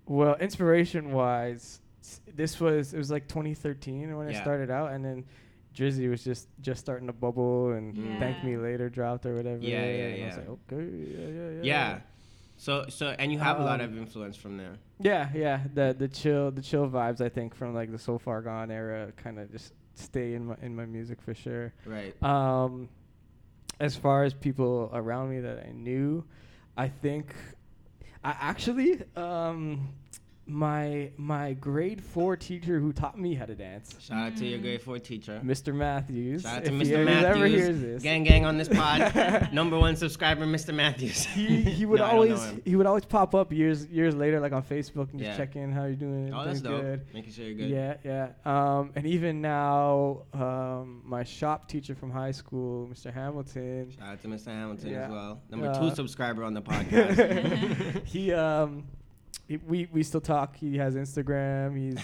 Well, 0.08 0.36
inspiration 0.38 1.12
wise, 1.12 1.82
this 2.36 2.60
was 2.60 2.94
it 2.94 2.98
was 2.98 3.12
like 3.12 3.28
2013 3.28 4.18
when 4.18 4.28
Yeah. 4.28 4.38
I 4.40 4.42
started 4.42 4.70
out, 4.72 4.92
and 4.92 5.06
then 5.06 5.24
Drizzy 5.76 6.10
was 6.10 6.24
just 6.24 6.50
just 6.62 6.80
starting 6.82 7.08
to 7.08 7.14
bubble, 7.14 7.72
and 7.74 7.96
Yeah. 7.96 8.20
Thank 8.20 8.44
Me 8.44 8.58
Later 8.58 8.90
dropped 8.90 9.26
or 9.28 9.36
whatever. 9.36 9.62
Yeah, 9.64 9.86
yeah, 9.86 9.86
and 9.86 10.24
I 10.24 10.26
was 10.26 10.36
yeah. 10.36 10.40
like, 10.42 10.50
okay, 10.50 10.84
yeah, 10.84 11.28
yeah, 11.28 11.50
yeah. 11.50 11.62
Yeah. 11.64 12.00
So 12.64 12.86
so 12.88 13.08
and 13.20 13.30
you 13.30 13.40
have 13.40 13.60
a 13.60 13.64
lot 13.66 13.82
Um, 13.82 13.90
of 13.90 13.98
influence 13.98 14.38
from 14.38 14.56
there. 14.56 14.78
Yeah, 15.02 15.28
yeah. 15.36 15.60
The 15.74 15.94
the 16.00 16.08
chill 16.08 16.50
the 16.50 16.62
chill 16.62 16.88
vibes 16.90 17.20
I 17.20 17.28
think 17.28 17.54
from 17.56 17.74
like 17.74 17.92
the 17.92 18.00
So 18.00 18.18
Far 18.18 18.42
Gone 18.42 18.72
era 18.72 19.12
kind 19.18 19.38
of 19.38 19.52
just 19.52 19.74
stay 19.96 20.34
in 20.34 20.46
my 20.46 20.56
in 20.62 20.74
my 20.74 20.86
music 20.86 21.22
for 21.22 21.34
sure. 21.34 21.74
Right. 21.86 22.16
Um, 22.24 22.88
as 23.82 23.98
far 23.98 24.24
as 24.24 24.34
people 24.34 24.90
around 24.94 25.30
me 25.30 25.42
that 25.42 25.66
I 25.68 25.74
knew, 25.74 26.24
I 26.78 26.88
think 26.88 27.36
I 28.24 28.32
actually 28.40 29.02
um 29.18 29.90
my 30.46 31.10
my 31.16 31.54
grade 31.54 32.04
four 32.04 32.36
teacher 32.36 32.78
who 32.80 32.92
taught 32.92 33.18
me 33.18 33.34
how 33.34 33.46
to 33.46 33.56
dance, 33.56 33.96
Shout 34.00 34.18
out 34.34 34.38
to 34.38 34.46
your 34.46 34.60
grade 34.60 34.82
four 34.82 35.00
teacher. 35.00 35.40
Mr. 35.44 35.74
Matthews. 35.74 36.42
Shout 36.42 36.58
out 36.58 36.66
to 36.66 36.74
if 36.74 36.82
Mr. 36.82 36.86
he 36.88 36.94
ever- 36.96 37.06
Matthews. 37.06 37.36
ever 37.38 37.48
hears 37.48 37.80
this. 37.82 38.04
Gang 38.04 38.24
gang 38.24 38.46
on 38.46 38.58
this 38.58 38.68
pod. 38.68 39.50
Number 39.54 39.80
one 39.80 39.96
subscriber, 39.96 40.46
Mr. 40.46 40.74
Matthews. 40.74 41.24
he, 41.26 41.62
he 41.62 41.86
would 41.88 42.00
No, 42.00 42.06
I 42.06 42.12
don't 42.16 42.28
know 42.30 42.36
always 42.36 42.62
he 42.66 42.76
would 42.76 42.86
always 42.86 43.06
pop 43.06 43.34
up 43.34 43.54
years 43.54 43.86
years 43.88 44.16
later 44.16 44.40
like 44.42 44.52
on 44.52 44.64
Facebook 44.64 45.12
and 45.12 45.20
just 45.20 45.32
Yeah. 45.32 45.38
check 45.38 45.56
in 45.56 45.72
how 45.72 45.86
you 45.86 45.96
doing. 45.96 46.34
Oh, 46.34 46.44
that's 46.44 46.60
everything's 46.60 46.62
dope. 46.64 46.82
good. 46.82 47.14
Making 47.14 47.32
sure 47.32 47.46
you're 47.46 47.56
good. 47.56 47.70
Yeah, 47.70 47.96
yeah. 48.04 48.30
Um, 48.80 48.92
and 48.96 49.06
even 49.08 49.40
now, 49.42 50.24
um, 50.34 51.04
my 51.06 51.24
shop 51.24 51.70
teacher 51.70 51.96
from 51.96 52.12
high 52.12 52.32
school, 52.32 52.90
Mr. 52.94 53.14
Hamilton, 53.14 53.92
Shout 53.98 54.10
out 54.10 54.22
to 54.22 54.28
Mr. 54.28 54.48
Hamilton 54.48 54.90
Yeah. 54.90 55.06
as 55.06 55.12
well. 55.12 55.42
Number 55.50 55.68
Uh, 55.68 55.80
two 55.90 55.96
subscriber 55.96 56.44
on 56.44 56.54
the 56.54 56.62
podcast. 56.74 58.06
he 58.06 58.34
um, 58.34 58.84
he, 59.48 59.58
we 59.58 59.88
we 59.92 60.04
still 60.04 60.22
talk. 60.22 60.56
He 60.56 60.78
has 60.78 60.96
Instagram. 60.96 61.78
He's 61.78 61.98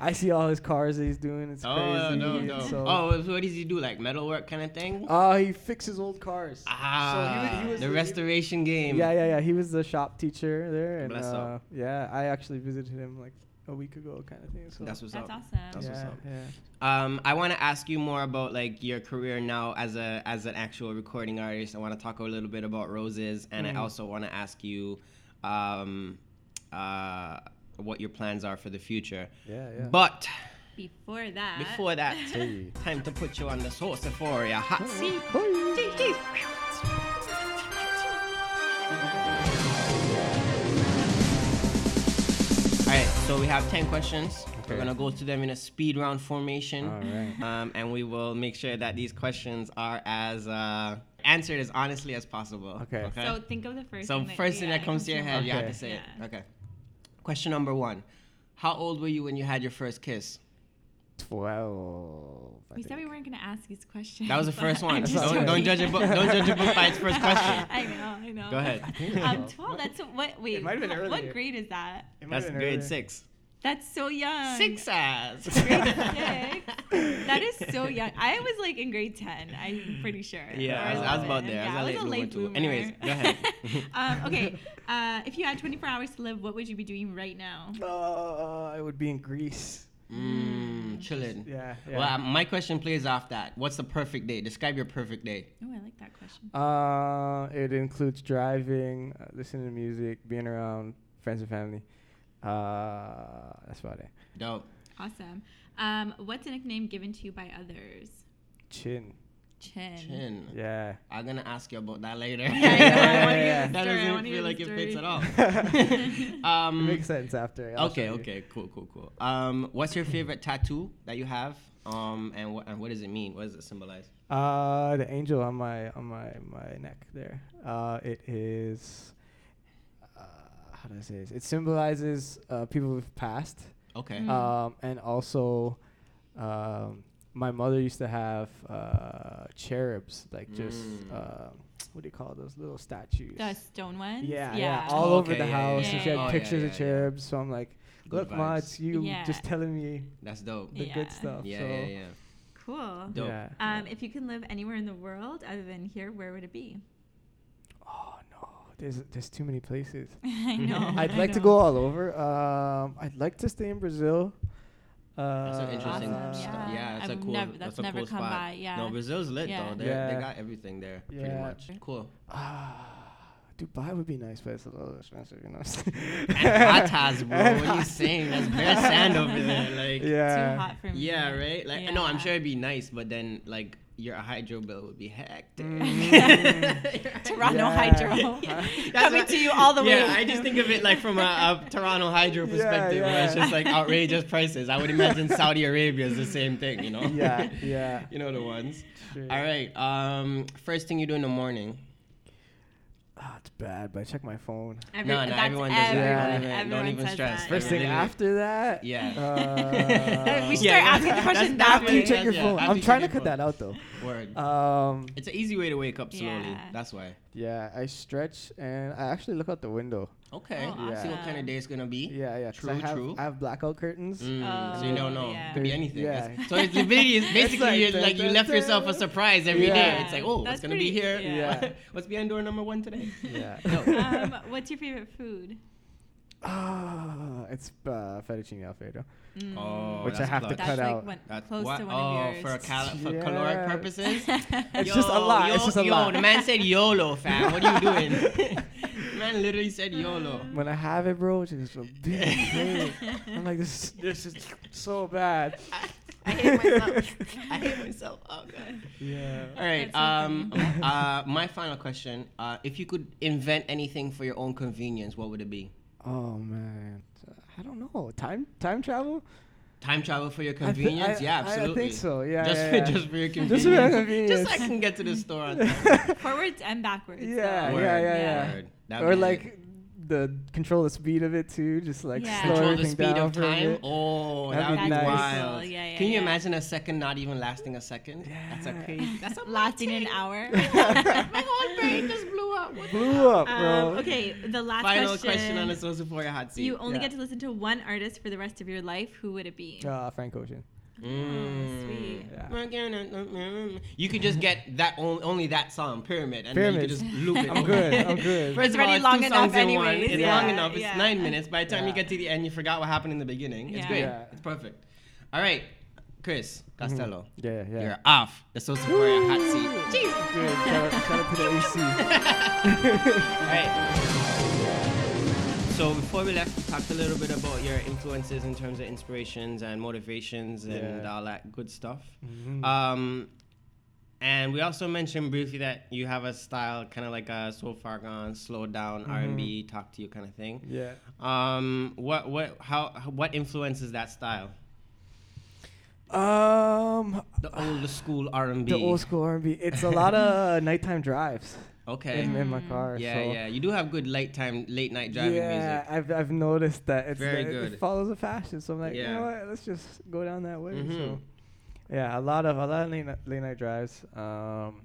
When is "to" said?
17.54-17.62, 21.98-22.00, 24.24-24.32, 33.02-33.10, 55.06-55.12, 55.68-55.74, 86.16-86.22, 99.64-99.72, 107.12-107.24, 137.98-138.06, 161.32-161.40, 163.38-163.48, 189.28-189.38, 213.00-213.06, 215.70-215.76, 240.48-240.54, 241.78-241.86, 274.96-275.02, 297.12-297.18, 297.40-297.52, 312.08-312.16, 321.36-321.42, 339.94-340.02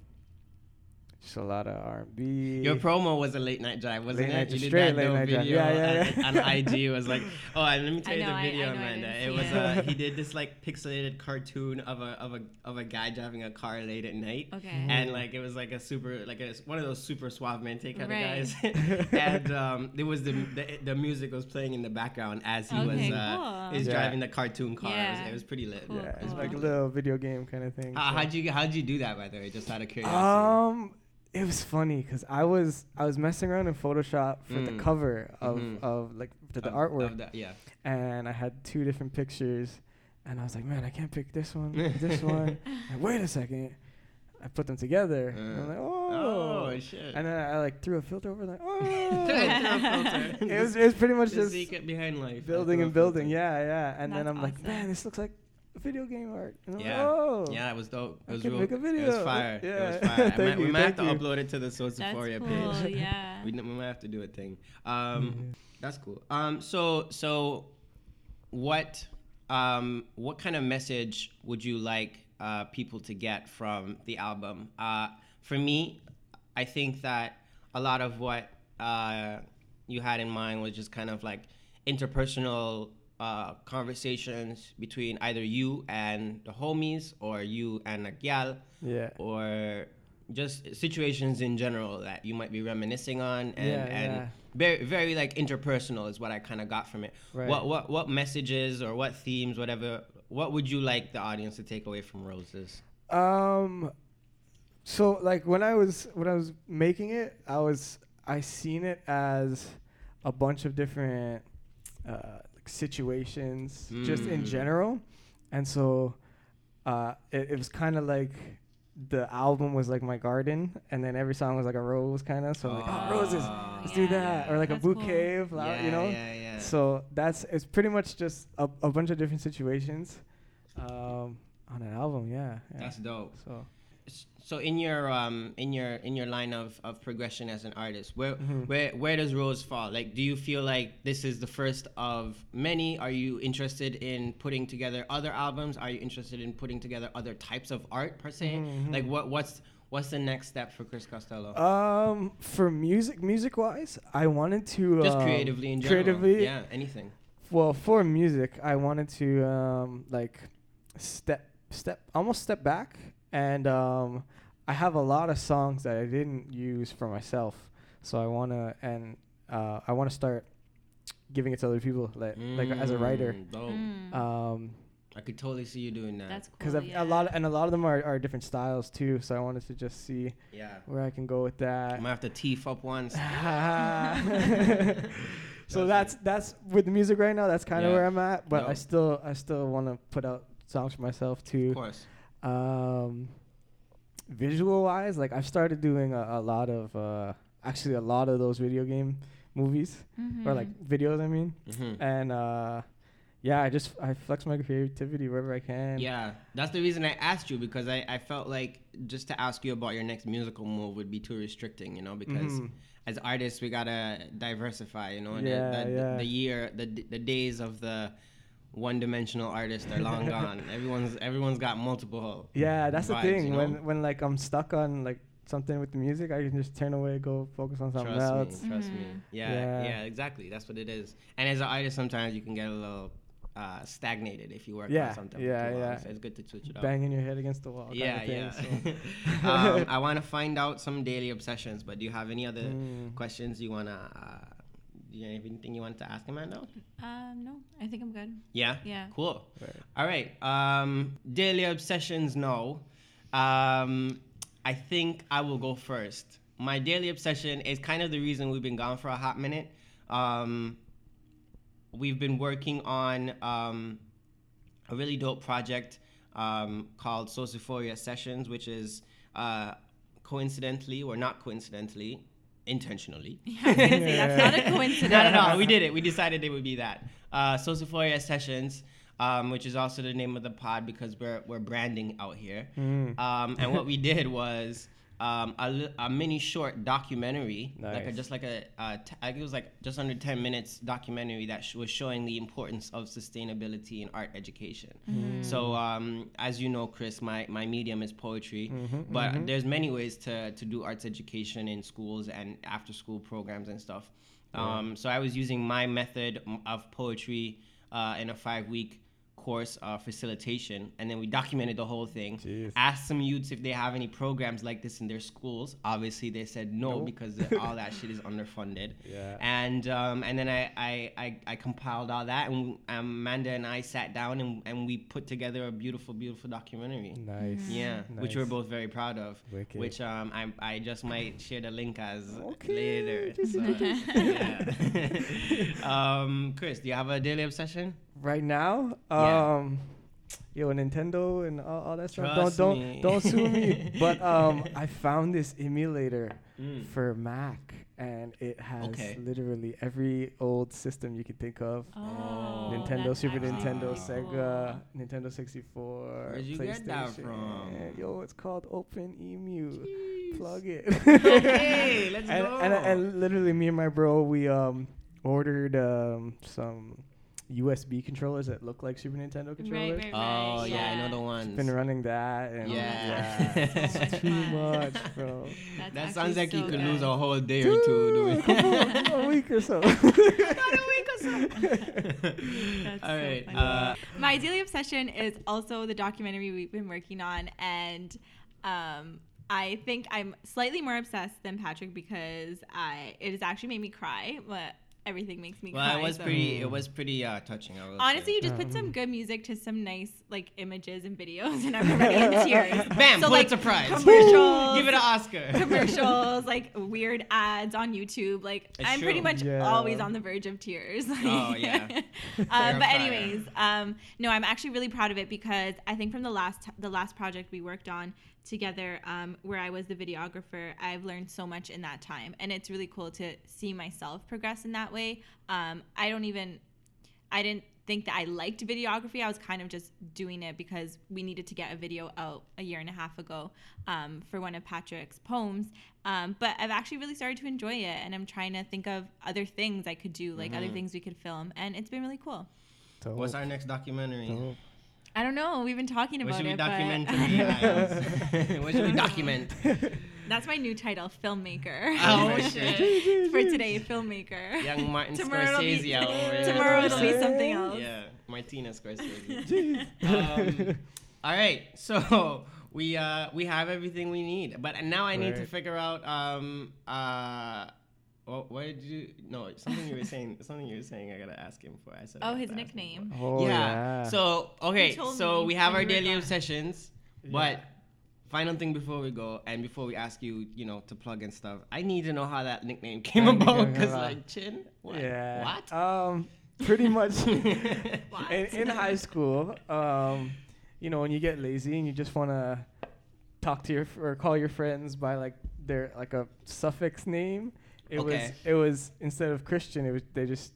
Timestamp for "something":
225.46-225.80, 227.92-228.14, 235.16-235.40, 457.20-457.52, 469.56-469.88, 470.42-470.68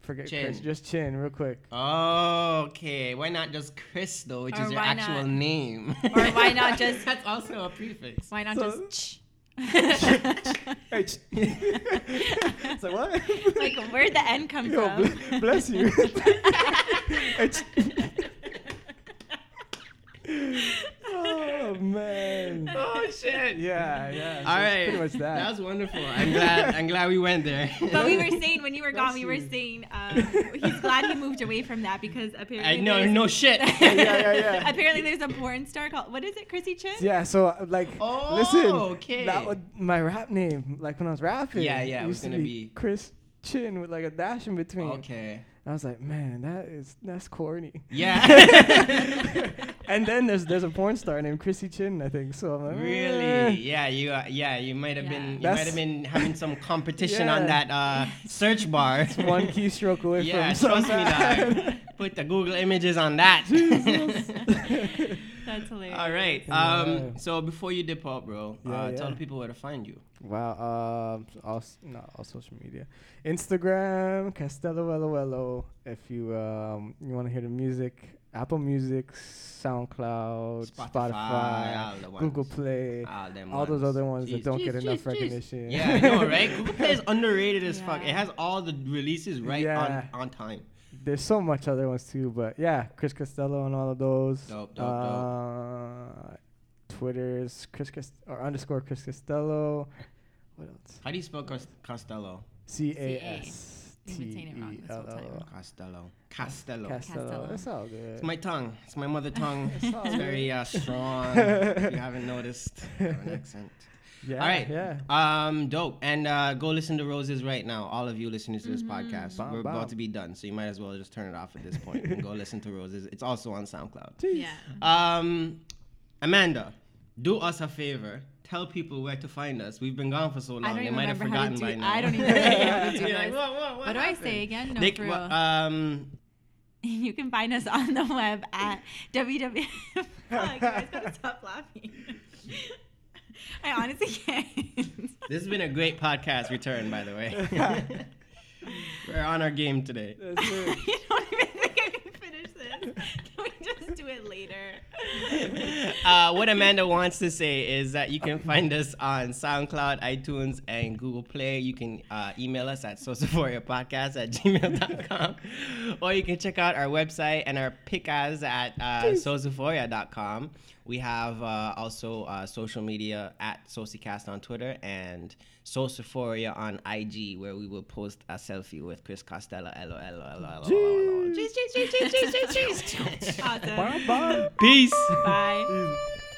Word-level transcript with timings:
forget 0.00 0.26
Chin. 0.28 0.44
Chris, 0.46 0.60
just 0.60 0.84
Chin 0.84 1.14
real 1.16 1.30
quick. 1.30 1.58
Okay, 1.72 3.14
why 3.14 3.28
not 3.28 3.52
just 3.52 3.74
Chris 3.92 4.22
though, 4.22 4.44
which 4.44 4.58
Or 4.58 4.64
is 4.64 4.70
your 4.72 4.80
actual 4.80 5.14
not- 5.22 5.26
name? 5.28 5.94
Or 6.04 6.24
why 6.32 6.52
not 6.52 6.78
just- 6.82 7.04
That's 7.04 7.24
also 7.26 7.64
a 7.64 7.68
prefix. 7.70 8.30
Why 8.30 8.42
not 8.44 8.56
So- 8.56 8.70
just? 8.88 9.20
Hey, 9.60 11.04
ch- 11.04 11.18
it's 11.32 12.82
like 12.82 12.92
what? 12.94 13.56
like 13.56 13.76
where'd 13.92 14.14
the 14.14 14.24
N 14.26 14.48
come 14.48 14.70
Yo, 14.72 14.88
from? 14.88 15.02
bl- 15.02 15.38
bless 15.40 15.68
you. 15.68 15.90
Hey, 21.74 21.76
ch- 21.76 21.78
oh 21.78 21.82
man. 21.82 22.70
Oh 22.76 23.06
shit. 23.10 23.56
Yeah, 23.56 24.10
yeah. 24.10 24.42
so 24.42 24.48
All 24.50 24.56
it's 24.56 24.64
right. 24.64 24.84
Pretty 24.84 24.98
much 24.98 25.12
that. 25.12 25.34
That's 25.36 25.60
wonderful. 25.60 26.04
I'm 26.04 26.32
glad. 26.32 26.74
I'm 26.74 26.86
glad 26.86 27.08
we 27.08 27.18
went 27.18 27.44
there. 27.44 27.70
But 27.92 28.04
we 28.06 28.16
were 28.16 28.30
saying 28.40 28.62
when 28.62 28.74
you 28.74 28.82
were 28.82 28.92
gone, 28.92 29.14
we 29.14 29.24
were 29.24 29.40
saying 29.40 29.86
um, 29.92 30.16
he's 30.62 30.80
glad 30.80 31.06
he 31.06 31.14
moved 31.14 31.42
away 31.42 31.62
from 31.62 31.82
that 31.82 32.00
because 32.00 32.32
apparently 32.38 32.64
I 32.64 32.76
know. 32.80 32.96
there's- 32.96 33.10
No 33.12 33.26
shit. 33.26 33.60
yeah, 33.80 33.92
yeah, 33.92 34.32
yeah. 34.32 34.68
apparently 34.68 35.02
there's 35.02 35.20
a 35.22 35.28
porn 35.28 35.66
star 35.66 35.88
called 35.90 36.12
what 36.12 36.24
is 36.24 36.36
it, 36.36 36.48
Chrissy 36.48 36.74
Chin? 36.74 36.94
Yeah, 37.00 37.22
so 37.24 37.46
uh, 37.48 37.66
like, 37.68 37.88
Oh, 38.00 38.36
listen, 38.36 38.66
okay. 38.94 39.26
that 39.26 39.44
was 39.46 39.58
my 39.74 40.00
rap 40.00 40.30
name. 40.30 40.78
Like 40.80 40.98
when 41.00 41.06
I 41.08 41.10
was 41.12 41.22
rapping, 41.22 41.62
Yeah, 41.62 41.82
yeah, 41.82 42.04
it 42.04 42.06
was 42.06 42.16
used 42.16 42.22
to 42.24 42.30
gonna 42.30 42.42
be- 42.42 42.70
Chris 42.74 43.12
Chin 43.42 43.80
with 43.80 43.90
like 43.90 44.04
a 44.04 44.10
dash 44.10 44.46
in 44.46 44.54
between. 44.56 44.88
Okay. 44.90 45.42
I 45.70 45.72
was 45.72 45.84
like, 45.84 46.00
man, 46.00 46.40
that 46.42 46.66
is 46.66 46.96
that's 47.00 47.28
corny. 47.28 47.72
Yeah. 47.90 48.26
and 49.88 50.04
then 50.04 50.26
there's 50.26 50.44
there's 50.44 50.64
a 50.64 50.68
porn 50.70 50.96
star 50.96 51.22
named 51.22 51.38
Chrissy 51.38 51.68
Chin, 51.68 52.02
I 52.02 52.08
think. 52.08 52.34
So 52.34 52.54
I'm 52.56 52.64
like, 52.64 52.76
eh. 52.76 52.80
Really? 52.80 53.54
Yeah, 53.60 53.86
you. 53.86 54.10
Uh, 54.10 54.24
yeah, 54.28 54.58
you 54.58 54.74
might 54.74 54.96
have 54.96 55.06
Yeah. 55.06 55.10
been. 55.12 55.34
You 55.40 55.48
might 55.48 55.66
have 55.66 55.74
been 55.76 56.04
having 56.04 56.34
some 56.34 56.56
competition 56.56 57.28
on 57.28 57.46
that 57.46 57.70
uh, 57.70 58.06
search 58.26 58.68
bar. 58.76 59.04
one 59.24 59.46
keystroke 59.46 60.02
away 60.02 60.22
yeah, 60.22 60.52
from 60.54 60.70
trust 60.70 60.88
me, 60.88 61.04
dog. 61.64 61.74
Put 61.96 62.16
the 62.16 62.24
Google 62.24 62.54
images 62.54 62.96
on 62.96 63.16
that. 63.16 63.46
That's 65.58 65.68
hilarious. 65.68 65.98
All 65.98 66.10
right. 66.12 66.42
Um. 66.50 67.18
So 67.18 67.40
before 67.40 67.72
you 67.72 67.82
dip 67.82 68.06
out, 68.06 68.26
bro, 68.26 68.56
Yeah, 68.64 68.72
uh, 68.72 68.92
tell 68.92 69.10
the 69.10 69.16
people 69.16 69.38
where 69.38 69.48
to 69.48 69.54
find 69.54 69.86
you. 69.86 69.98
Wow. 70.22 70.52
Um. 71.16 71.26
All 71.44 71.58
s- 71.58 71.78
not 71.82 72.10
all 72.16 72.24
social 72.24 72.56
media. 72.62 72.86
Instagram 73.24 74.34
Castello 74.34 74.84
Ello 75.16 75.64
If 75.84 76.10
you 76.10 76.34
um 76.36 76.94
you 77.00 77.14
want 77.14 77.26
to 77.28 77.32
hear 77.32 77.42
the 77.42 77.48
music, 77.48 77.94
Apple 78.32 78.58
Music, 78.58 79.12
SoundCloud, 79.12 80.70
Spotify, 80.70 81.10
Spotify, 81.12 81.76
all 81.76 81.96
the 81.96 82.18
Google. 82.18 82.44
Play, 82.44 83.04
All, 83.04 83.30
them 83.30 83.52
all 83.52 83.66
those 83.66 83.82
ones. 83.82 83.96
other 83.96 84.04
ones 84.04 84.24
Jeez, 84.28 84.32
that 84.32 84.44
don't 84.44 84.60
jeez, 84.60 84.64
get 84.66 84.74
jeez, 84.76 84.82
enough 84.82 84.98
jeez. 85.00 85.06
recognition. 85.06 85.70
Yeah, 85.70 85.90
I 85.90 86.00
know, 86.00 86.24
right? 86.26 86.50
Google 86.56 86.74
Play 86.74 86.92
is 86.92 87.02
underrated 87.08 87.64
as 87.64 87.80
fuck. 87.80 88.02
It 88.02 88.06
Yeah. 88.08 88.18
has 88.18 88.30
all 88.38 88.62
the 88.62 88.74
releases 88.86 89.40
right 89.40 89.64
Yeah. 89.64 90.08
on 90.14 90.20
on 90.22 90.30
time. 90.30 90.60
There's 91.02 91.22
so 91.22 91.40
much 91.40 91.66
other 91.66 91.88
ones 91.88 92.04
too, 92.04 92.30
but 92.30 92.58
yeah, 92.58 92.84
Chris 92.96 93.12
Costello 93.14 93.62
on 93.62 93.74
all 93.74 93.90
of 93.90 93.98
those. 93.98 94.40
Dope, 94.42 94.74
dope, 94.74 94.76
dope. 94.76 94.86
uh, 94.86 96.36
Twitter's 96.88 97.66
Chris 97.72 97.90
Cast- 97.90 98.12
or 98.26 98.42
underscore 98.42 98.80
Chris 98.82 99.02
Costello. 99.04 99.88
What 100.56 100.68
else? 100.68 101.00
How 101.02 101.10
do 101.10 101.16
you 101.16 101.22
spell 101.22 101.42
Cos- 101.44 101.66
Costello? 101.82 102.44
C 102.66 102.94
A 102.98 103.18
S 103.40 103.96
You've 104.06 104.16
T 104.18 104.24
been 104.24 104.32
saying 104.34 104.48
it 104.48 104.60
wrong 104.60 104.72
E 104.74 104.76
this 104.76 104.90
L 104.90 104.96
whole 105.02 105.06
time. 105.06 105.24
L. 105.24 105.46
Costello. 105.54 106.10
Castello. 106.28 106.88
Castello. 106.88 107.26
Castello. 107.28 107.48
It's 107.54 107.66
all 107.66 107.86
good. 107.86 108.14
It's 108.14 108.22
my 108.22 108.36
tongue. 108.36 108.76
It's 108.86 108.96
my 108.96 109.06
mother 109.06 109.30
tongue. 109.44 109.70
It's 109.76 109.84
it's 109.84 110.14
very 110.16 110.50
uh, 110.52 110.64
strong. 110.64 111.26
if 111.38 111.92
you 111.92 111.98
haven't 111.98 112.26
noticed, 112.26 112.84
I 112.98 113.04
have 113.04 113.26
an 113.26 113.32
accent. 113.34 113.70
Yeah. 114.26 114.34
All 114.42 114.46
right. 114.48 114.68
Yeah. 114.68 114.98
Um, 115.08 115.68
dope. 115.68 115.98
And 116.02 116.26
uh, 116.26 116.54
go 116.54 116.68
listen 116.68 116.98
to 116.98 117.04
Roses 117.06 117.42
right 117.42 117.64
now. 117.64 117.84
All 117.86 118.06
of 118.08 118.18
you 118.18 118.28
listening 118.30 118.60
to 118.60 118.68
this 118.68 118.82
Mm-hmm. 118.82 118.90
podcast, 119.14 119.36
Bam, 119.38 119.52
we're 119.52 119.62
bam. 119.62 119.74
about 119.76 119.88
to 119.90 119.96
be 119.96 120.08
done, 120.08 120.34
so 120.34 120.46
you 120.46 120.52
might 120.52 120.66
as 120.66 120.78
well 120.80 120.96
just 120.96 121.12
turn 121.12 121.28
it 121.28 121.34
off 121.36 121.56
at 121.56 121.62
this 121.64 121.78
point 121.78 122.04
and 122.04 122.22
go 122.22 122.30
listen 122.32 122.60
to 122.60 122.70
Roses. 122.72 123.06
It's 123.12 123.22
also 123.22 123.52
on 123.52 123.64
SoundCloud. 123.64 124.18
Jeez. 124.18 124.44
Yeah. 124.44 125.16
Um, 125.18 125.60
Amanda, 126.22 126.72
do 127.22 127.38
us 127.38 127.60
a 127.62 127.68
favor. 127.68 128.22
Tell 128.44 128.66
people 128.66 129.02
where 129.02 129.16
to 129.16 129.28
find 129.28 129.62
us. 129.62 129.80
We've 129.80 129.96
been 129.96 130.10
gone 130.10 130.32
for 130.32 130.40
so 130.40 130.54
long. 130.54 130.64
I 130.64 130.74
they 130.84 130.90
might 130.90 131.08
have 131.08 131.20
remember 131.20 131.36
how 131.38 131.48
to 131.48 131.50
forgotten 131.50 131.54
do. 131.54 131.60
by 131.60 131.74
now. 131.76 131.94
I 131.94 132.00
don't 132.00 132.14
even 132.14 132.26
remember 132.26 132.64
how 132.66 132.90
to 132.90 132.98
do 132.98 133.04
You're 133.06 133.16
like, 133.18 133.26
this. 133.28 133.34
what, 133.36 133.52
what, 133.54 133.78
What 133.78 133.92
do 133.94 133.98
I 134.00 134.14
say 134.14 134.42
again? 134.42 134.74
No, 134.74 134.80
They- 134.80 134.90
for 134.90 135.06
wha- 135.06 135.14
real. 135.26 135.32
um, 135.32 136.10
You 136.82 137.12
can 137.12 137.30
find 137.30 137.52
us 137.54 137.66
on 137.66 137.94
the 137.94 138.04
web 138.04 138.42
at 138.52 138.82
www. 139.14 139.64
Fuck, 139.94 140.06
you 140.54 140.60
guys 140.60 140.88
gotta 140.92 141.12
stop 141.14 141.42
laughing. 141.44 141.90
I 143.64 143.72
honestly 143.72 144.06
can't. 144.06 144.48
this 145.28 145.40
has 145.42 145.48
been 145.48 145.60
a 145.60 145.68
great 145.68 146.00
podcast 146.00 146.50
return, 146.50 146.90
by 146.90 147.04
the 147.04 147.14
way. 147.14 147.48
We're 149.08 149.22
on 149.22 149.42
our 149.42 149.50
game 149.50 149.84
today. 149.84 150.16
That's 150.20 150.50
it. 150.50 150.78
you 150.86 150.98
don't 151.08 151.32
even 151.32 151.46
think 151.46 151.80
I 151.80 151.90
can 151.90 152.12
finish 152.20 152.50
this. 152.52 152.94
Can 153.34 153.44
we 153.44 153.50
just 153.64 153.94
do 153.96 154.06
it 154.06 154.28
later? 154.28 154.54
Uh, 156.04 156.32
what 156.32 156.48
Amanda 156.48 156.86
wants 156.86 157.18
to 157.18 157.30
say 157.30 157.78
is 157.78 157.92
that 157.92 158.10
you 158.10 158.20
can 158.20 158.38
find 158.38 158.72
us 158.72 158.94
on 159.00 159.30
SoundCloud, 159.30 160.00
iTunes, 160.02 160.60
and 160.68 160.98
Google 160.98 161.22
Play. 161.22 161.58
You 161.58 161.74
can 161.74 162.02
uh, 162.10 162.32
email 162.38 162.68
us 162.68 162.84
at 162.84 162.98
podcast 162.98 164.16
at 164.16 164.30
gmail.com. 164.30 165.36
or 166.00 166.12
you 166.12 166.22
can 166.22 166.38
check 166.38 166.58
out 166.58 166.76
our 166.76 166.86
website 166.86 167.44
and 167.46 167.58
our 167.58 167.74
pickas 167.86 168.42
at 168.42 168.74
uh, 168.80 169.04
sosaphoria.com. 169.12 170.50
We 170.84 170.98
have 170.98 171.42
uh, 171.42 171.74
also 171.76 172.24
uh, 172.24 172.46
social 172.46 172.82
media 172.82 173.32
at 173.38 173.66
Socicast 173.68 174.28
on 174.28 174.40
Twitter 174.40 174.76
and 174.82 175.34
Sosaphoria 175.64 176.56
on 176.56 176.80
IG, 176.86 177.38
where 177.38 177.54
we 177.54 177.66
will 177.68 177.82
post 177.82 178.24
a 178.28 178.34
selfie 178.34 178.82
with 178.82 179.04
Chris 179.04 179.22
Costello. 179.22 179.70
LOL. 179.76 180.64
Jeez. 180.64 180.99
Cheese, 181.34 181.52
cheese, 181.52 181.72
cheese, 181.72 181.90
cheese, 181.92 182.12
cheese, 182.12 182.54
cheese, 182.54 182.82
cheese. 182.82 183.40
Awesome. 183.44 183.76
Bye 183.76 184.02
bye. 184.06 184.48
Peace. 184.58 184.92
Bye. 185.24 185.64
Easy. 185.68 185.96